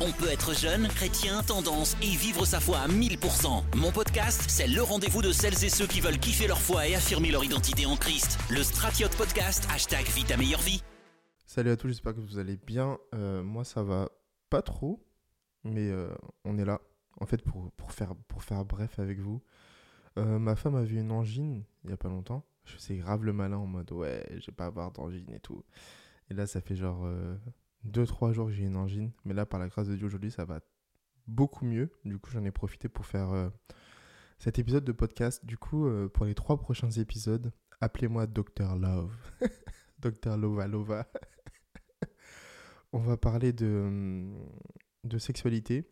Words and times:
On 0.00 0.10
peut 0.10 0.28
être 0.28 0.54
jeune, 0.54 0.88
chrétien, 0.88 1.42
tendance 1.44 1.96
et 2.02 2.16
vivre 2.16 2.44
sa 2.44 2.58
foi 2.58 2.78
à 2.78 2.88
1000%. 2.88 3.76
Mon 3.76 3.92
podcast, 3.92 4.44
c'est 4.48 4.66
le 4.66 4.82
rendez-vous 4.82 5.22
de 5.22 5.30
celles 5.30 5.64
et 5.64 5.68
ceux 5.68 5.86
qui 5.86 6.00
veulent 6.00 6.18
kiffer 6.18 6.48
leur 6.48 6.60
foi 6.60 6.88
et 6.88 6.96
affirmer 6.96 7.30
leur 7.30 7.44
identité 7.44 7.86
en 7.86 7.94
Christ. 7.94 8.36
Le 8.50 8.64
Stratiote 8.64 9.16
Podcast, 9.16 9.68
hashtag 9.72 10.04
Vite 10.06 10.26
ta 10.26 10.36
meilleure 10.36 10.62
vie. 10.62 10.82
Salut 11.46 11.70
à 11.70 11.76
tous, 11.76 11.88
j'espère 11.88 12.12
que 12.12 12.20
vous 12.20 12.38
allez 12.40 12.56
bien. 12.56 12.98
Euh, 13.14 13.44
moi, 13.44 13.62
ça 13.62 13.84
va 13.84 14.08
pas 14.50 14.62
trop, 14.62 15.00
mais 15.62 15.88
euh, 15.88 16.12
on 16.44 16.58
est 16.58 16.64
là. 16.64 16.80
En 17.20 17.26
fait, 17.26 17.40
pour, 17.42 17.70
faire, 17.92 18.16
bref 18.64 18.98
avec 18.98 19.20
vous, 19.20 19.42
euh, 20.18 20.40
ma 20.40 20.56
femme 20.56 20.74
a 20.74 20.82
vu 20.82 20.98
une 20.98 21.12
angine 21.12 21.62
il 21.84 21.90
y 21.90 21.92
a 21.92 21.96
pas 21.96 22.08
longtemps. 22.08 22.44
Je 22.64 22.72
faisais 22.72 22.96
grave 22.96 23.24
le 23.24 23.32
malin 23.32 23.58
en 23.58 23.66
mode 23.66 23.92
ouais, 23.92 24.26
je 24.32 24.46
vais 24.46 24.56
pas 24.56 24.66
avoir 24.66 24.90
d'angine 24.90 25.30
et 25.32 25.38
tout. 25.38 25.62
Et 26.30 26.34
là, 26.34 26.48
ça 26.48 26.60
fait 26.60 26.74
genre 26.74 27.06
2-3 27.86 28.32
jours 28.32 28.50
j'ai 28.50 28.64
une 28.64 28.76
angine. 28.76 29.12
Mais 29.24 29.34
là, 29.34 29.46
par 29.46 29.60
la 29.60 29.68
grâce 29.68 29.88
de 29.88 29.96
Dieu, 29.96 30.06
aujourd'hui, 30.06 30.30
ça 30.30 30.44
va 30.44 30.60
beaucoup 31.26 31.64
mieux. 31.64 31.90
Du 32.04 32.18
coup, 32.18 32.30
j'en 32.30 32.44
ai 32.44 32.50
profité 32.50 32.88
pour 32.88 33.06
faire 33.06 33.50
cet 34.38 34.58
épisode 34.58 34.84
de 34.84 34.92
podcast. 34.92 35.44
Du 35.44 35.56
coup, 35.56 35.88
pour 36.12 36.26
les 36.26 36.34
trois 36.34 36.58
prochains 36.58 36.90
épisodes, 36.90 37.52
appelez-moi 37.80 38.26
Dr 38.26 38.76
Love. 38.76 39.14
Dr 39.98 40.36
Lova 40.36 40.66
Lova. 40.66 41.06
On 42.92 42.98
va 42.98 43.16
parler 43.16 43.52
de, 43.52 44.30
de 45.04 45.18
sexualité. 45.18 45.88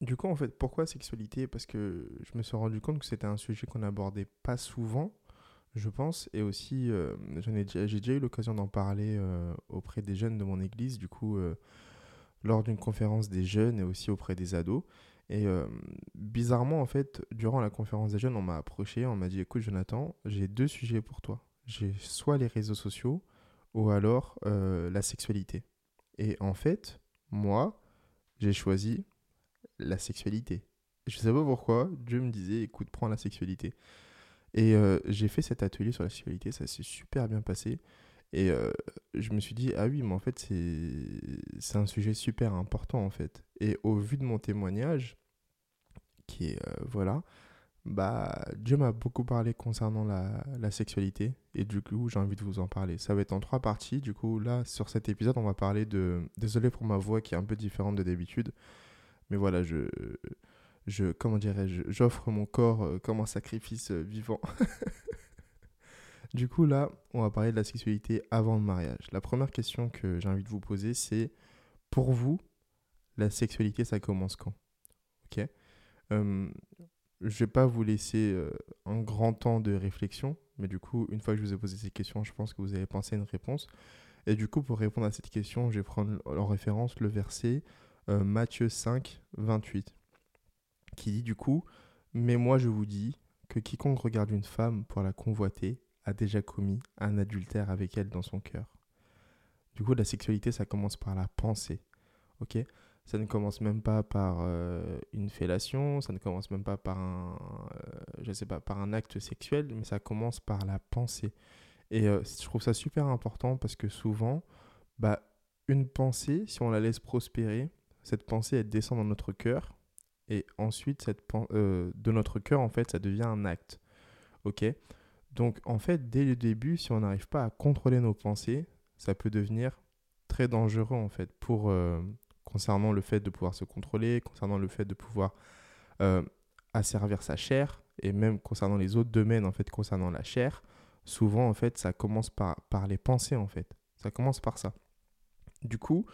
Du 0.00 0.16
coup, 0.16 0.26
en 0.26 0.34
fait, 0.34 0.48
pourquoi 0.58 0.86
sexualité? 0.86 1.46
Parce 1.46 1.64
que 1.64 2.10
je 2.22 2.36
me 2.36 2.42
suis 2.42 2.56
rendu 2.56 2.80
compte 2.80 2.98
que 2.98 3.06
c'était 3.06 3.26
un 3.26 3.36
sujet 3.36 3.66
qu'on 3.66 3.78
n'abordait 3.78 4.26
pas 4.42 4.56
souvent, 4.56 5.14
je 5.74 5.88
pense. 5.88 6.28
Et 6.32 6.42
aussi, 6.42 6.90
euh, 6.90 7.16
j'ai 7.40 8.00
déjà 8.00 8.12
eu 8.12 8.18
l'occasion 8.20 8.54
d'en 8.54 8.68
parler 8.68 9.16
euh, 9.18 9.54
auprès 9.68 10.02
des 10.02 10.14
jeunes 10.14 10.38
de 10.38 10.44
mon 10.44 10.60
église, 10.60 10.98
du 10.98 11.08
coup, 11.08 11.38
euh, 11.38 11.54
lors 12.42 12.62
d'une 12.62 12.76
conférence 12.76 13.28
des 13.28 13.44
jeunes 13.44 13.78
et 13.78 13.82
aussi 13.82 14.10
auprès 14.10 14.34
des 14.34 14.54
ados. 14.54 14.82
Et 15.28 15.46
bizarrement, 16.14 16.82
en 16.82 16.86
fait, 16.86 17.24
durant 17.32 17.60
la 17.60 17.70
conférence 17.70 18.12
des 18.12 18.18
jeunes, 18.18 18.36
on 18.36 18.42
m'a 18.42 18.58
approché, 18.58 19.06
on 19.06 19.16
m'a 19.16 19.30
dit 19.30 19.40
Écoute, 19.40 19.62
Jonathan, 19.62 20.14
j'ai 20.26 20.46
deux 20.46 20.68
sujets 20.68 21.00
pour 21.00 21.22
toi. 21.22 21.42
J'ai 21.64 21.94
soit 22.00 22.36
les 22.36 22.48
réseaux 22.48 22.74
sociaux 22.74 23.22
ou 23.72 23.88
alors 23.88 24.38
la 24.44 25.00
sexualité. 25.00 25.62
Et 26.18 26.36
en 26.40 26.52
fait, 26.52 27.00
moi, 27.30 27.80
j'ai 28.40 28.52
choisi 28.52 29.06
la 29.78 29.96
sexualité. 29.96 30.66
Je 31.06 31.16
sais 31.16 31.32
pas 31.32 31.44
pourquoi, 31.44 31.88
Dieu 32.00 32.20
me 32.20 32.30
disait, 32.30 32.62
écoute, 32.62 32.90
prends 32.90 33.08
la 33.08 33.16
sexualité. 33.16 33.72
Et 34.54 34.74
euh, 34.74 34.98
j'ai 35.06 35.28
fait 35.28 35.42
cet 35.42 35.62
atelier 35.62 35.92
sur 35.92 36.02
la 36.02 36.10
sexualité, 36.10 36.52
ça 36.52 36.66
s'est 36.66 36.82
super 36.82 37.28
bien 37.28 37.40
passé. 37.40 37.78
Et 38.34 38.50
euh, 38.50 38.70
je 39.14 39.32
me 39.32 39.40
suis 39.40 39.54
dit, 39.54 39.72
ah 39.76 39.86
oui, 39.86 40.02
mais 40.02 40.14
en 40.14 40.18
fait, 40.18 40.38
c'est 41.58 41.76
un 41.76 41.86
sujet 41.86 42.14
super 42.14 42.54
important, 42.54 43.04
en 43.04 43.10
fait. 43.10 43.44
Et 43.60 43.78
au 43.82 43.94
vu 43.96 44.16
de 44.16 44.24
mon 44.24 44.38
témoignage, 44.38 45.18
qui 46.26 46.46
est, 46.46 46.66
euh, 46.66 46.74
voilà, 46.86 47.22
bah, 47.84 48.44
Dieu 48.56 48.76
m'a 48.76 48.92
beaucoup 48.92 49.24
parlé 49.24 49.54
concernant 49.54 50.04
la, 50.04 50.44
la, 50.58 50.70
sexualité. 50.70 51.34
Et 51.54 51.64
du 51.64 51.82
coup, 51.82 52.08
j'ai 52.08 52.18
envie 52.18 52.36
de 52.36 52.44
vous 52.44 52.58
en 52.58 52.68
parler. 52.68 52.96
Ça 52.96 53.14
va 53.14 53.22
être 53.22 53.32
en 53.32 53.40
trois 53.40 53.60
parties. 53.60 54.00
Du 54.00 54.14
coup, 54.14 54.38
là, 54.38 54.64
sur 54.64 54.88
cet 54.88 55.08
épisode, 55.08 55.36
on 55.36 55.42
va 55.42 55.54
parler 55.54 55.84
de... 55.84 56.22
Désolé 56.38 56.70
pour 56.70 56.84
ma 56.84 56.96
voix 56.96 57.20
qui 57.20 57.34
est 57.34 57.38
un 57.38 57.44
peu 57.44 57.56
différente 57.56 57.96
de 57.96 58.02
d'habitude. 58.02 58.52
Mais 59.30 59.36
voilà, 59.36 59.62
je, 59.62 59.88
je 60.86 61.12
comment 61.12 61.38
dirais-je, 61.38 61.82
j'offre 61.88 62.30
mon 62.30 62.46
corps 62.46 62.84
euh, 62.84 62.98
comme 62.98 63.20
un 63.20 63.26
sacrifice 63.26 63.90
euh, 63.90 64.00
vivant. 64.00 64.40
du 66.34 66.48
coup, 66.48 66.66
là, 66.66 66.90
on 67.14 67.22
va 67.22 67.30
parler 67.30 67.52
de 67.52 67.56
la 67.56 67.64
sexualité 67.64 68.22
avant 68.30 68.56
le 68.56 68.62
mariage. 68.62 69.06
La 69.12 69.20
première 69.20 69.50
question 69.50 69.88
que 69.88 70.18
j'ai 70.18 70.28
envie 70.28 70.42
de 70.42 70.48
vous 70.48 70.60
poser, 70.60 70.94
c'est 70.94 71.32
pour 71.90 72.12
vous, 72.12 72.40
la 73.16 73.30
sexualité, 73.30 73.84
ça 73.84 74.00
commence 74.00 74.36
quand? 74.36 74.54
Ok 75.26 75.46
euh, 76.12 76.48
Je 77.20 77.38
vais 77.38 77.50
pas 77.50 77.66
vous 77.66 77.82
laisser 77.84 78.32
euh, 78.32 78.50
un 78.86 79.00
grand 79.00 79.34
temps 79.34 79.60
de 79.60 79.74
réflexion, 79.74 80.36
mais 80.58 80.68
du 80.68 80.78
coup, 80.78 81.06
une 81.10 81.20
fois 81.20 81.34
que 81.34 81.40
je 81.40 81.46
vous 81.46 81.52
ai 81.52 81.58
posé 81.58 81.76
ces 81.76 81.90
questions, 81.90 82.24
je 82.24 82.32
pense 82.32 82.54
que 82.54 82.62
vous 82.62 82.74
avez 82.74 82.86
pensé 82.86 83.14
à 83.14 83.18
une 83.18 83.24
réponse. 83.24 83.66
Et 84.26 84.34
du 84.34 84.48
coup, 84.48 84.62
pour 84.62 84.78
répondre 84.78 85.06
à 85.06 85.12
cette 85.12 85.30
question, 85.30 85.70
je 85.70 85.80
vais 85.80 85.84
prendre 85.84 86.20
en 86.26 86.46
référence 86.46 86.98
le 87.00 87.08
verset 87.08 87.62
Matthieu 88.08 88.68
5, 88.68 89.20
28, 89.36 89.94
qui 90.96 91.12
dit 91.12 91.22
du 91.22 91.34
coup, 91.34 91.64
Mais 92.14 92.36
moi 92.36 92.58
je 92.58 92.68
vous 92.68 92.86
dis 92.86 93.18
que 93.48 93.60
quiconque 93.60 94.00
regarde 94.00 94.30
une 94.30 94.44
femme 94.44 94.84
pour 94.84 95.02
la 95.02 95.12
convoiter 95.12 95.82
a 96.04 96.12
déjà 96.12 96.42
commis 96.42 96.80
un 96.98 97.18
adultère 97.18 97.70
avec 97.70 97.96
elle 97.96 98.08
dans 98.08 98.22
son 98.22 98.40
cœur. 98.40 98.66
Du 99.74 99.84
coup, 99.84 99.94
la 99.94 100.04
sexualité, 100.04 100.52
ça 100.52 100.64
commence 100.64 100.96
par 100.96 101.14
la 101.14 101.28
pensée. 101.28 101.80
Ok? 102.40 102.58
Ça 103.04 103.18
ne 103.18 103.26
commence 103.26 103.60
même 103.60 103.82
pas 103.82 104.02
par 104.02 104.38
euh, 104.40 104.98
une 105.12 105.28
fellation, 105.28 106.00
ça 106.00 106.12
ne 106.12 106.18
commence 106.18 106.50
même 106.50 106.62
pas 106.62 106.76
par 106.76 106.98
un, 106.98 107.36
euh, 107.74 108.00
je 108.20 108.32
sais 108.32 108.46
pas, 108.46 108.60
par 108.60 108.78
un 108.80 108.92
acte 108.92 109.18
sexuel, 109.18 109.68
mais 109.74 109.84
ça 109.84 109.98
commence 109.98 110.40
par 110.40 110.64
la 110.64 110.78
pensée. 110.78 111.32
Et 111.90 112.04
je 112.04 112.42
trouve 112.42 112.62
ça 112.62 112.72
super 112.72 113.06
important 113.06 113.58
parce 113.58 113.76
que 113.76 113.88
souvent, 113.88 114.42
bah, 114.98 115.20
une 115.68 115.88
pensée, 115.88 116.44
si 116.46 116.62
on 116.62 116.70
la 116.70 116.80
laisse 116.80 117.00
prospérer, 117.00 117.70
cette 118.02 118.24
pensée, 118.24 118.56
elle 118.58 118.68
descend 118.68 118.98
dans 118.98 119.04
notre 119.04 119.32
cœur. 119.32 119.76
Ensuite, 120.62 121.10
euh, 121.52 121.90
de 121.94 122.12
notre 122.12 122.38
cœur, 122.38 122.60
en 122.60 122.68
fait, 122.68 122.90
ça 122.92 122.98
devient 122.98 123.26
un 123.26 123.44
acte. 123.44 123.80
Ok? 124.44 124.64
Donc, 125.32 125.58
en 125.64 125.78
fait, 125.78 126.08
dès 126.08 126.24
le 126.24 126.36
début, 126.36 126.76
si 126.76 126.92
on 126.92 127.00
n'arrive 127.00 127.28
pas 127.28 127.44
à 127.44 127.50
contrôler 127.50 128.00
nos 128.00 128.14
pensées, 128.14 128.66
ça 128.96 129.14
peut 129.14 129.30
devenir 129.30 129.80
très 130.28 130.46
dangereux, 130.46 130.96
en 130.96 131.08
fait, 131.08 131.32
pour, 131.40 131.70
euh, 131.70 132.00
concernant 132.44 132.92
le 132.92 133.00
fait 133.00 133.20
de 133.20 133.30
pouvoir 133.30 133.54
se 133.54 133.64
contrôler, 133.64 134.20
concernant 134.20 134.58
le 134.58 134.68
fait 134.68 134.84
de 134.84 134.94
pouvoir 134.94 135.34
euh, 136.00 136.22
asservir 136.74 137.22
sa 137.22 137.36
chair, 137.36 137.82
et 138.02 138.12
même 138.12 138.38
concernant 138.38 138.76
les 138.76 138.96
autres 138.96 139.10
domaines, 139.10 139.44
en 139.44 139.52
fait, 139.52 139.68
concernant 139.68 140.10
la 140.10 140.22
chair. 140.22 140.62
Souvent, 141.04 141.48
en 141.48 141.54
fait, 141.54 141.76
ça 141.76 141.92
commence 141.92 142.30
par, 142.30 142.60
par 142.70 142.86
les 142.86 142.98
pensées, 142.98 143.36
en 143.36 143.48
fait. 143.48 143.74
Ça 143.96 144.10
commence 144.10 144.40
par 144.40 144.58
ça. 144.58 144.72
Du 145.62 145.78
coup, 145.78 146.06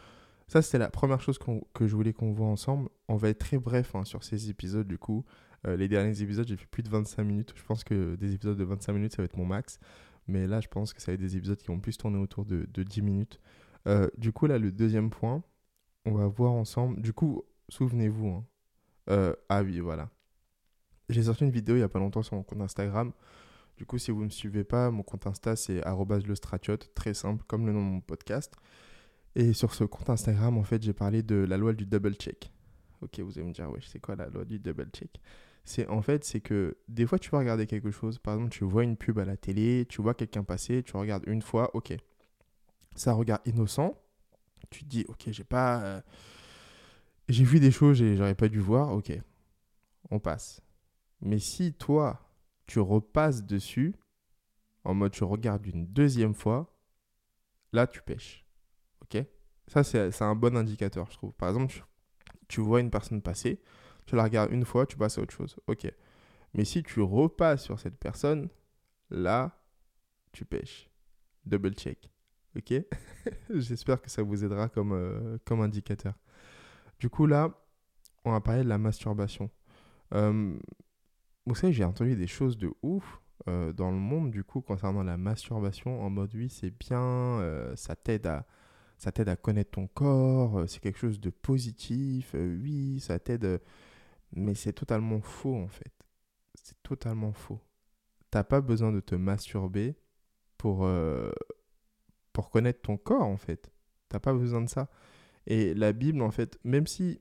ça, 0.49 0.63
c'était 0.63 0.79
la 0.79 0.91
première 0.91 1.21
chose 1.21 1.39
que 1.75 1.87
je 1.87 1.95
voulais 1.95 2.15
qu'on 2.15 2.33
voit 2.33 2.47
ensemble. 2.47 2.89
On 3.09 3.17
va 3.17 3.29
être 3.29 3.39
très 3.39 3.59
bref 3.59 3.95
hein, 3.95 4.05
sur 4.05 4.25
ces 4.25 4.49
épisodes, 4.49 4.89
du 4.89 4.97
coup. 4.97 5.25
Euh, 5.67 5.77
les 5.77 5.89
derniers 5.89 6.23
épisodes, 6.23 6.49
j'ai 6.49 6.57
fait 6.57 6.67
plus 6.67 6.83
de 6.83 6.89
25 6.89 7.23
minutes. 7.23 7.53
Je 7.55 7.63
pense 7.63 7.85
que 7.85 8.17
des 8.17 8.33
épisodes 8.33 8.57
de 8.57 8.65
25 8.65 8.93
minutes, 8.95 9.13
ça 9.13 9.23
va 9.23 9.27
être 9.27 9.37
mon 9.37 9.45
max. 9.45 9.79
Mais 10.27 10.47
là, 10.47 10.61
je 10.61 10.69
pense 10.69 10.95
que 10.95 11.03
ça 11.03 11.13
va 11.13 11.15
être 11.15 11.21
des 11.21 11.37
épisodes 11.37 11.59
qui 11.59 11.67
vont 11.67 11.81
plus 11.81 11.99
tourner 11.99 12.19
autour 12.19 12.47
de, 12.47 12.65
10 12.65 13.03
minutes. 13.03 13.41
Euh, 13.87 14.09
du 14.17 14.33
coup, 14.33 14.47
là, 14.47 14.59
le 14.59 14.73
deuxième 14.73 15.11
point, 15.11 15.43
on 16.07 16.13
va 16.13 16.27
voir 16.27 16.53
ensemble. 16.53 17.03
Du 17.03 17.13
coup, 17.13 17.43
souvenez-vous. 17.69 18.29
Hein. 18.29 18.45
Euh, 19.11 19.35
ah 19.51 19.63
oui, 19.63 19.81
voilà. 19.81 20.09
J'ai 21.11 21.25
sorti 21.25 21.45
une 21.45 21.51
vidéo 21.51 21.77
il 21.77 21.79
n'y 21.79 21.85
a 21.85 21.89
pas 21.91 21.99
longtemps 21.99 22.23
sur 22.23 22.37
mon 22.37 22.43
compte 22.43 22.63
Instagram. 22.63 23.13
Du 23.77 23.85
coup, 23.85 23.99
si 23.99 24.11
vous 24.11 24.21
ne 24.21 24.25
me 24.25 24.31
suivez 24.31 24.65
pas, 24.65 24.91
mon 24.91 25.03
compte 25.03 25.27
Insta, 25.27 25.57
c'est 25.57 25.83
le 25.85 26.77
Très 26.95 27.15
simple, 27.15 27.45
comme 27.47 27.67
le 27.67 27.73
nom 27.73 27.81
de 27.81 27.91
mon 27.91 28.01
podcast. 28.01 28.55
Et 29.35 29.53
sur 29.53 29.75
ce 29.75 29.85
compte 29.85 30.11
Instagram, 30.11 30.59
en 30.59 30.65
fait, 30.65 30.83
j'ai 30.83 30.93
parlé 30.93 31.23
de 31.23 31.37
la 31.37 31.57
loi 31.57 31.73
du 31.73 31.87
double 31.87 32.15
check. 32.15 32.53
Ok, 33.01 33.21
vous 33.21 33.39
allez 33.39 33.47
me 33.47 33.53
dire, 33.53 33.71
ouais, 33.71 33.81
c'est 33.83 34.01
quoi 34.01 34.17
la 34.17 34.29
loi 34.29 34.45
du 34.45 34.59
double 34.59 34.89
check? 34.93 35.21
C'est 35.65 35.87
en 35.89 36.03
fait, 36.03 36.25
c'est 36.25 36.41
que 36.41 36.79
des 36.89 37.07
fois, 37.07 37.19
tu 37.19 37.31
vas 37.31 37.39
regarder 37.39 37.67
quelque 37.67 37.91
chose. 37.91 38.19
Par 38.19 38.35
exemple, 38.35 38.53
tu 38.53 38.65
vois 38.65 38.85
une 38.85 38.97
pub 38.97 39.19
à 39.19 39.25
la 39.25 39.37
télé, 39.37 39.87
tu 39.89 40.01
vois 40.01 40.15
quelqu'un 40.15 40.43
passer, 40.43 40.83
tu 40.83 40.97
regardes 40.97 41.25
une 41.27 41.43
fois, 41.43 41.71
ok. 41.75 41.95
Ça 42.97 43.13
regarde 43.13 43.43
innocent. 43.47 43.95
Tu 44.71 44.85
te 44.85 44.89
dis, 44.89 45.05
ok, 45.09 45.25
j'ai 45.27 45.45
pas. 45.45 45.83
Euh, 45.83 46.01
j'ai 47.29 47.45
vu 47.45 47.61
des 47.61 47.71
choses 47.71 48.01
et 48.01 48.17
j'aurais 48.17 48.35
pas 48.35 48.49
dû 48.49 48.59
voir, 48.61 48.93
ok. 48.93 49.13
On 50.11 50.19
passe. 50.19 50.63
Mais 51.21 51.39
si 51.39 51.75
toi, 51.75 52.33
tu 52.67 52.81
repasses 52.81 53.45
dessus, 53.45 53.95
en 54.85 54.95
mode 54.95 55.13
tu 55.13 55.25
regardes 55.25 55.67
une 55.67 55.87
deuxième 55.87 56.35
fois, 56.35 56.75
là, 57.73 57.87
tu 57.87 58.01
pêches. 58.01 58.48
Ok 59.11 59.25
Ça, 59.67 59.85
c'est 59.85 60.23
un 60.23 60.35
bon 60.35 60.57
indicateur, 60.57 61.07
je 61.11 61.17
trouve. 61.17 61.33
Par 61.33 61.49
exemple, 61.49 61.85
tu, 62.49 62.61
vois 62.61 62.81
une 62.81 62.91
personne 62.91 63.23
passer, 63.23 63.61
tu 64.07 64.17
la 64.17 64.25
regardes 64.25 64.53
une 64.53 64.65
fois, 64.65 64.87
tu 64.87 64.97
passes 64.97 65.19
à 65.19 65.23
autre 65.23 65.35
chose. 65.35 65.57
Ok. 65.67 65.91
Mais 66.55 66.65
si 66.65 66.83
tu 66.83 67.01
repasses 67.01 67.65
sur 67.65 67.79
cette 67.79 67.99
personne, 67.99 68.49
là, 69.11 69.63
tu 70.33 70.45
pêches. 70.45 70.89
Double 71.45 71.75
check. 71.75 72.11
Ok 72.57 72.73
J'espère 73.51 74.01
que 74.01 74.11
ça 74.11 74.23
vous 74.23 74.45
aidera 74.45 74.69
comme, 74.69 74.93
euh, 74.93 75.39
comme 75.45 75.61
indicateur. 75.61 76.15
Du 76.99 77.11
coup, 77.11 77.27
là, 77.27 77.55
on 78.25 78.33
va 78.33 78.41
parler 78.41 78.65
de 78.65 78.69
la 78.69 78.79
masturbation. 78.79 79.51
Euh, 80.15 80.59
vous 81.47 81.55
savez, 81.55 81.73
j'ai 81.73 81.85
entendu 81.85 82.17
des 82.17 82.27
choses 82.27 82.57
de 82.57 82.73
ouf 82.83 83.21
euh, 83.47 83.73
dans 83.73 83.91
le 83.91 83.99
monde, 83.99 84.31
du 84.31 84.43
coup, 84.43 84.61
concernant 84.61 85.03
la 85.03 85.17
masturbation. 85.17 86.03
En 86.03 86.11
mode, 86.11 86.35
oui, 86.35 86.49
c'est 86.49 86.71
bien, 86.71 87.43
ça 87.77 87.95
t'aide 87.95 88.27
à, 88.27 88.47
ça 88.99 89.13
t'aide 89.13 89.29
à 89.29 89.37
connaître 89.37 89.71
ton 89.71 89.87
corps, 89.87 90.59
euh, 90.59 90.67
c'est 90.67 90.81
quelque 90.81 90.99
chose 90.99 91.21
de 91.21 91.31
positif, 91.31 92.33
euh, 92.35 92.59
oui, 92.61 92.99
ça 93.01 93.19
t'aide, 93.19 93.45
euh, 93.45 93.59
mais 94.33 94.55
c'est 94.55 94.73
totalement 94.73 95.21
faux 95.21 95.55
en 95.55 95.69
fait. 95.69 95.93
C'est 96.55 96.83
totalement 96.83 97.33
faux. 97.33 97.61
T'as 98.31 98.45
pas 98.45 98.61
besoin 98.61 98.93
de 98.93 99.01
te 99.01 99.15
masturber 99.15 99.97
pour, 100.59 100.87
pour 102.33 102.51
connaître 102.51 102.83
ton 102.83 102.99
corps 102.99 103.23
en 103.23 103.39
fait. 103.39 103.71
T'as 104.09 104.19
pas 104.19 104.35
besoin 104.35 104.61
de 104.61 104.69
ça. 104.69 104.91
Et 105.47 105.73
la 105.73 105.93
Bible, 105.93 106.21
en 106.21 106.31
fait, 106.31 106.59
même 106.65 106.87
si 106.87 107.21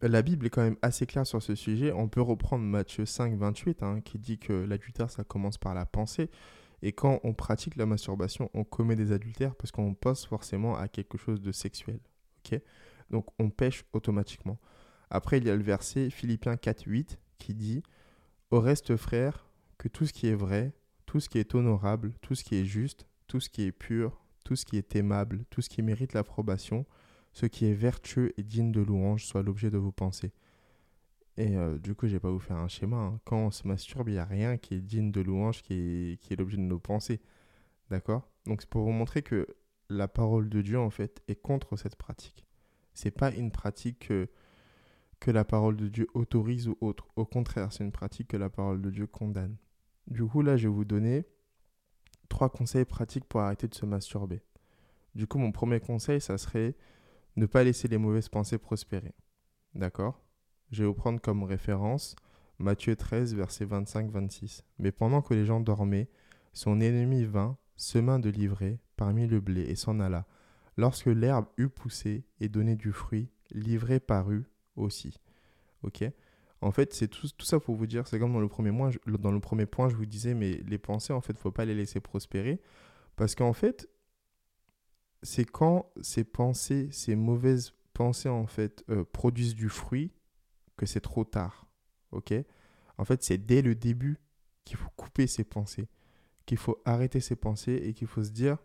la 0.00 0.22
Bible 0.22 0.46
est 0.46 0.50
quand 0.50 0.62
même 0.62 0.78
assez 0.80 1.04
claire 1.06 1.26
sur 1.26 1.42
ce 1.42 1.54
sujet, 1.54 1.92
on 1.92 2.08
peut 2.08 2.22
reprendre 2.22 2.64
Matthieu 2.64 3.04
5, 3.04 3.34
28, 3.34 3.82
hein, 3.82 4.00
qui 4.00 4.18
dit 4.18 4.38
que 4.38 4.52
l'adultère, 4.52 5.10
ça 5.10 5.24
commence 5.24 5.58
par 5.58 5.74
la 5.74 5.84
pensée. 5.84 6.30
Et 6.82 6.92
quand 6.92 7.20
on 7.22 7.32
pratique 7.32 7.76
la 7.76 7.86
masturbation, 7.86 8.50
on 8.54 8.64
commet 8.64 8.96
des 8.96 9.12
adultères 9.12 9.54
parce 9.54 9.70
qu'on 9.70 9.94
pense 9.94 10.26
forcément 10.26 10.76
à 10.76 10.88
quelque 10.88 11.16
chose 11.16 11.40
de 11.40 11.52
sexuel. 11.52 12.00
Donc 13.10 13.26
on 13.38 13.50
pêche 13.50 13.84
automatiquement. 13.92 14.58
Après, 15.10 15.38
il 15.38 15.44
y 15.44 15.50
a 15.50 15.56
le 15.56 15.62
verset 15.62 16.10
Philippiens 16.10 16.56
4, 16.56 16.84
8 16.86 17.18
qui 17.38 17.54
dit 17.54 17.82
Au 18.50 18.60
reste, 18.60 18.96
frère, 18.96 19.46
que 19.78 19.88
tout 19.88 20.06
ce 20.06 20.12
qui 20.12 20.28
est 20.28 20.34
vrai, 20.34 20.72
tout 21.06 21.20
ce 21.20 21.28
qui 21.28 21.38
est 21.38 21.54
honorable, 21.54 22.14
tout 22.22 22.34
ce 22.34 22.44
qui 22.44 22.56
est 22.56 22.64
juste, 22.64 23.06
tout 23.26 23.40
ce 23.40 23.50
qui 23.50 23.62
est 23.62 23.72
pur, 23.72 24.24
tout 24.44 24.56
ce 24.56 24.64
qui 24.64 24.76
est 24.76 24.96
aimable, 24.96 25.44
tout 25.50 25.60
ce 25.60 25.68
qui 25.68 25.82
mérite 25.82 26.14
l'approbation, 26.14 26.86
ce 27.32 27.46
qui 27.46 27.66
est 27.66 27.74
vertueux 27.74 28.32
et 28.38 28.42
digne 28.42 28.72
de 28.72 28.80
louange 28.80 29.24
soit 29.24 29.42
l'objet 29.42 29.70
de 29.70 29.78
vos 29.78 29.92
pensées. 29.92 30.32
Et 31.38 31.56
euh, 31.56 31.78
du 31.78 31.94
coup, 31.94 32.08
je 32.08 32.18
pas 32.18 32.30
vous 32.30 32.38
faire 32.38 32.56
un 32.56 32.68
schéma. 32.68 32.96
Hein. 32.96 33.20
Quand 33.24 33.38
on 33.38 33.50
se 33.50 33.66
masturbe, 33.66 34.08
il 34.08 34.12
n'y 34.12 34.18
a 34.18 34.24
rien 34.24 34.58
qui 34.58 34.74
est 34.74 34.80
digne 34.80 35.10
de 35.10 35.20
louange, 35.20 35.62
qui 35.62 35.74
est, 35.74 36.20
qui 36.20 36.32
est 36.32 36.36
l'objet 36.36 36.58
de 36.58 36.62
nos 36.62 36.78
pensées. 36.78 37.20
D'accord? 37.90 38.28
Donc, 38.46 38.60
c'est 38.60 38.68
pour 38.68 38.84
vous 38.84 38.92
montrer 38.92 39.22
que 39.22 39.46
la 39.88 40.08
parole 40.08 40.48
de 40.48 40.60
Dieu, 40.60 40.78
en 40.78 40.90
fait, 40.90 41.22
est 41.28 41.36
contre 41.36 41.76
cette 41.76 41.96
pratique. 41.96 42.46
C'est 42.94 43.10
pas 43.10 43.32
une 43.32 43.50
pratique 43.50 44.08
que, 44.08 44.28
que 45.20 45.30
la 45.30 45.44
parole 45.44 45.76
de 45.76 45.88
Dieu 45.88 46.06
autorise 46.14 46.68
ou 46.68 46.76
autre. 46.80 47.08
Au 47.16 47.24
contraire, 47.24 47.72
c'est 47.72 47.84
une 47.84 47.92
pratique 47.92 48.28
que 48.28 48.36
la 48.36 48.50
parole 48.50 48.82
de 48.82 48.90
Dieu 48.90 49.06
condamne. 49.06 49.56
Du 50.06 50.24
coup, 50.24 50.42
là, 50.42 50.56
je 50.56 50.68
vais 50.68 50.74
vous 50.74 50.84
donner 50.84 51.24
trois 52.28 52.50
conseils 52.50 52.84
pratiques 52.84 53.24
pour 53.24 53.40
arrêter 53.40 53.68
de 53.68 53.74
se 53.74 53.86
masturber. 53.86 54.42
Du 55.14 55.26
coup, 55.26 55.38
mon 55.38 55.52
premier 55.52 55.80
conseil, 55.80 56.20
ça 56.20 56.36
serait 56.38 56.74
ne 57.36 57.46
pas 57.46 57.64
laisser 57.64 57.88
les 57.88 57.98
mauvaises 57.98 58.28
pensées 58.28 58.58
prospérer. 58.58 59.14
D'accord? 59.74 60.21
Je 60.72 60.82
vais 60.82 60.88
vous 60.88 60.94
prendre 60.94 61.20
comme 61.20 61.44
référence 61.44 62.16
Matthieu 62.58 62.96
13, 62.96 63.34
verset 63.34 63.66
25-26. 63.66 64.62
Mais 64.78 64.90
pendant 64.90 65.20
que 65.20 65.34
les 65.34 65.44
gens 65.44 65.60
dormaient, 65.60 66.08
son 66.54 66.80
ennemi 66.80 67.24
vint, 67.24 67.58
sema 67.76 68.18
de 68.18 68.30
livrer 68.30 68.78
parmi 68.96 69.26
le 69.26 69.40
blé 69.40 69.62
et 69.62 69.76
s'en 69.76 70.00
alla. 70.00 70.26
Lorsque 70.78 71.06
l'herbe 71.06 71.44
eut 71.58 71.68
poussé 71.68 72.24
et 72.40 72.48
donné 72.48 72.74
du 72.74 72.92
fruit, 72.92 73.28
livré 73.50 74.00
parut 74.00 74.46
aussi. 74.76 75.18
Ok 75.82 76.04
En 76.62 76.70
fait, 76.70 76.94
c'est 76.94 77.08
tout, 77.08 77.28
ça 77.40 77.60
pour 77.60 77.74
vous 77.74 77.86
dire, 77.86 78.06
c'est 78.08 78.18
comme 78.18 78.32
dans 78.32 78.40
le, 78.40 78.48
premier 79.40 79.66
point, 79.66 79.88
je 79.90 79.96
vous 79.96 80.06
disais, 80.06 80.32
mais 80.32 80.52
les 80.66 80.78
pensées, 80.78 81.12
en 81.12 81.20
fait, 81.20 81.34
ne 81.34 81.38
faut 81.38 81.52
pas 81.52 81.66
les 81.66 81.74
laisser 81.74 82.00
prospérer. 82.00 82.62
Parce 83.16 83.34
qu'en 83.34 83.52
fait, 83.52 83.90
c'est 85.22 85.44
quand 85.44 85.90
ces 86.00 86.24
pensées, 86.24 86.88
ces 86.92 87.14
mauvaises 87.14 87.74
pensées 87.92 88.30
en 88.30 88.46
fait 88.46 88.84
euh, 88.88 89.04
produisent 89.04 89.54
du 89.54 89.68
fruit 89.68 90.12
que 90.76 90.86
c'est 90.86 91.00
trop 91.00 91.24
tard. 91.24 91.66
Ok? 92.10 92.32
En 92.98 93.04
fait, 93.04 93.22
c'est 93.22 93.38
dès 93.38 93.62
le 93.62 93.74
début 93.74 94.20
qu'il 94.64 94.76
faut 94.76 94.90
couper 94.96 95.26
ces 95.26 95.44
pensées, 95.44 95.88
qu'il 96.46 96.58
faut 96.58 96.80
arrêter 96.84 97.20
ces 97.20 97.36
pensées 97.36 97.80
et 97.84 97.94
qu'il 97.94 98.06
faut 98.06 98.24
se 98.24 98.30
dire 98.30 98.58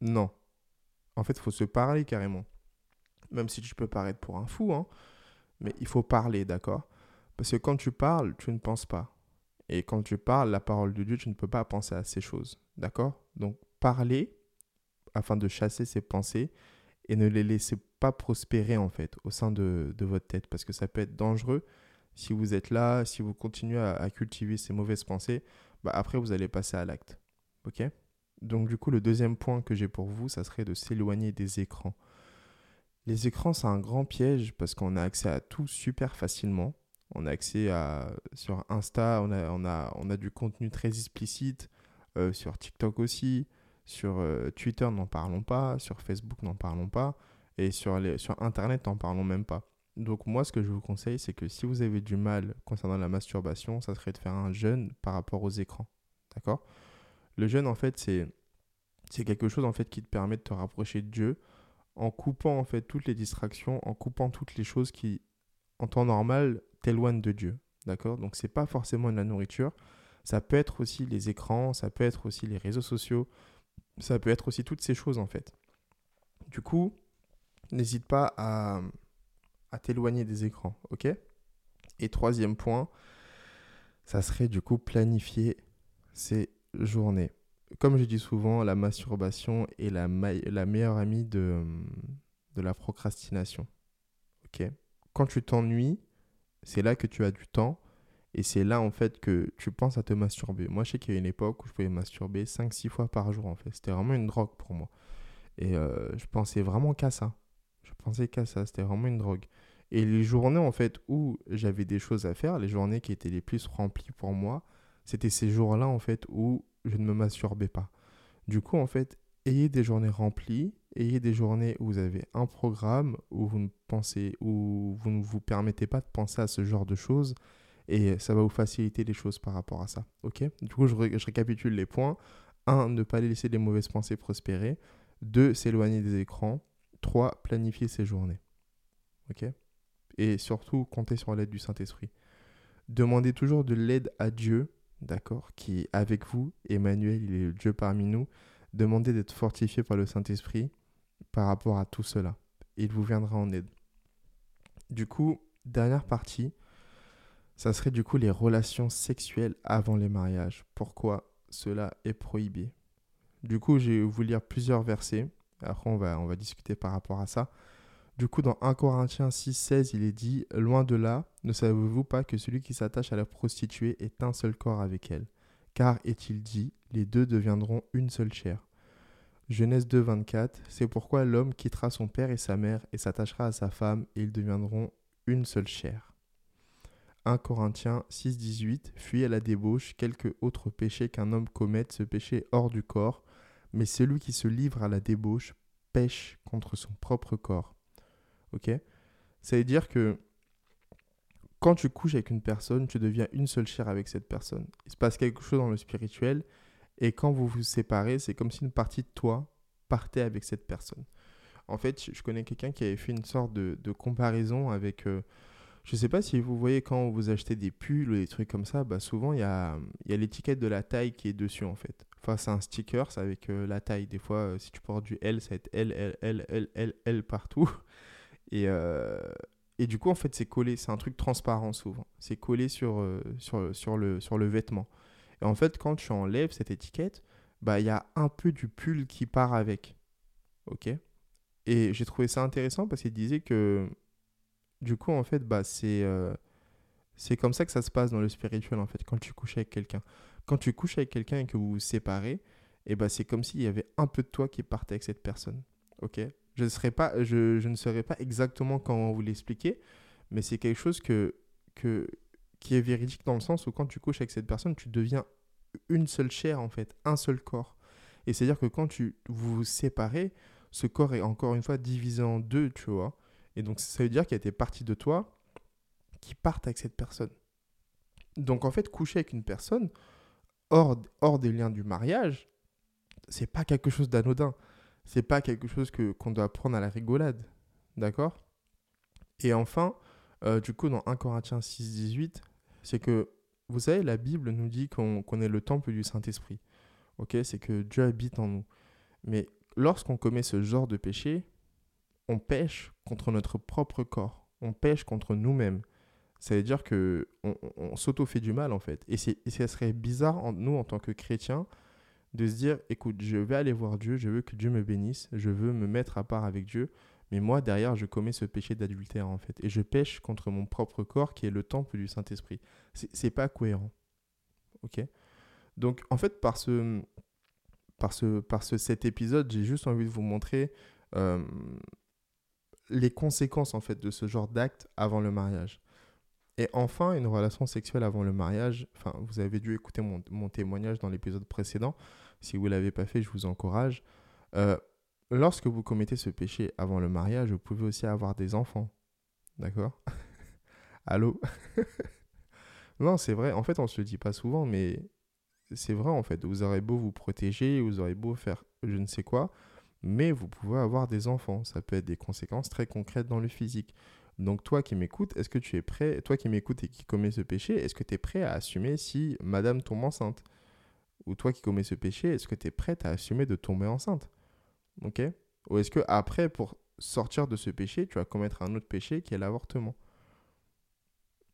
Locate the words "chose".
59.48-59.64, 205.42-205.58, 260.78-261.00, 283.90-284.08, 285.66-285.90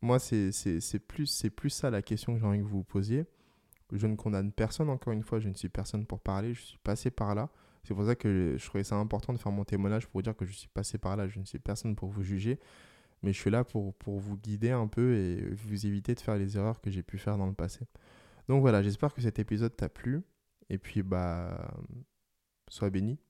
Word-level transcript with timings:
Moi, 0.01 0.21
c'est 0.21 0.99
plus, 1.09 1.47
plus 1.57 1.71
ça 1.71 1.91
la 1.91 2.03
question 2.03 2.35
que 2.35 2.39
j'ai 2.39 2.47
envie 2.47 2.59
que 2.59 2.65
vous 2.65 2.79
vous 2.79 2.85
posiez. 2.85 3.25
Je 3.93 4.07
ne 4.07 4.15
condamne 4.15 4.53
personne, 4.53 4.89
encore 4.91 5.13
une 5.13 5.25
fois, 5.25 5.41
je 5.41 5.49
ne 5.49 5.55
suis 5.55 5.69
personne 5.69 6.07
pour 6.07 6.21
parler, 6.21 6.55
je 6.55 6.63
suis 6.63 6.79
passé 6.79 7.11
par 7.11 7.35
là. 7.35 7.51
C'est 7.87 7.95
pour 7.95 8.05
ça 8.05 8.17
que 8.17 8.57
je 8.59 8.67
trouvais 8.67 8.83
ça 8.83 8.97
important 8.97 9.33
de 9.33 9.39
faire 9.39 9.53
mon 9.53 9.65
témoignage 9.65 10.09
pour 10.09 10.21
dire 10.21 10.35
que 10.35 10.45
je 10.45 10.51
suis 10.51 10.69
passé 10.69 10.99
par 10.99 11.17
là, 11.17 11.29
je 11.29 11.39
ne 11.39 11.45
suis 11.45 11.61
personne 11.61 11.95
pour 11.95 12.09
vous 12.09 12.25
juger, 12.25 12.59
mais 13.23 13.33
je 13.33 13.39
suis 13.39 13.51
là 13.51 13.63
pour, 13.63 13.95
vous 14.05 14.37
guider 14.37 14.73
un 14.73 14.89
peu 14.89 15.15
et 15.15 15.41
vous 15.55 15.87
éviter 15.87 16.17
de 16.17 16.21
faire 16.21 16.37
les 16.37 16.57
erreurs 16.57 16.81
que 16.81 16.91
j'ai 16.91 17.05
pu 17.05 17.17
faire 17.17 17.39
dans 17.39 17.47
le 17.47 17.55
passé. 17.55 17.87
Donc 18.49 18.61
voilà, 18.61 18.83
j'espère 18.83 19.15
que 19.15 19.21
cet 19.21 19.39
épisode 19.39 19.77
t'a 19.77 19.89
plu. 19.89 20.23
Et 20.69 20.79
puis, 20.79 21.05
bah, 21.05 21.73
sois 22.69 22.91
béni. 22.91 23.21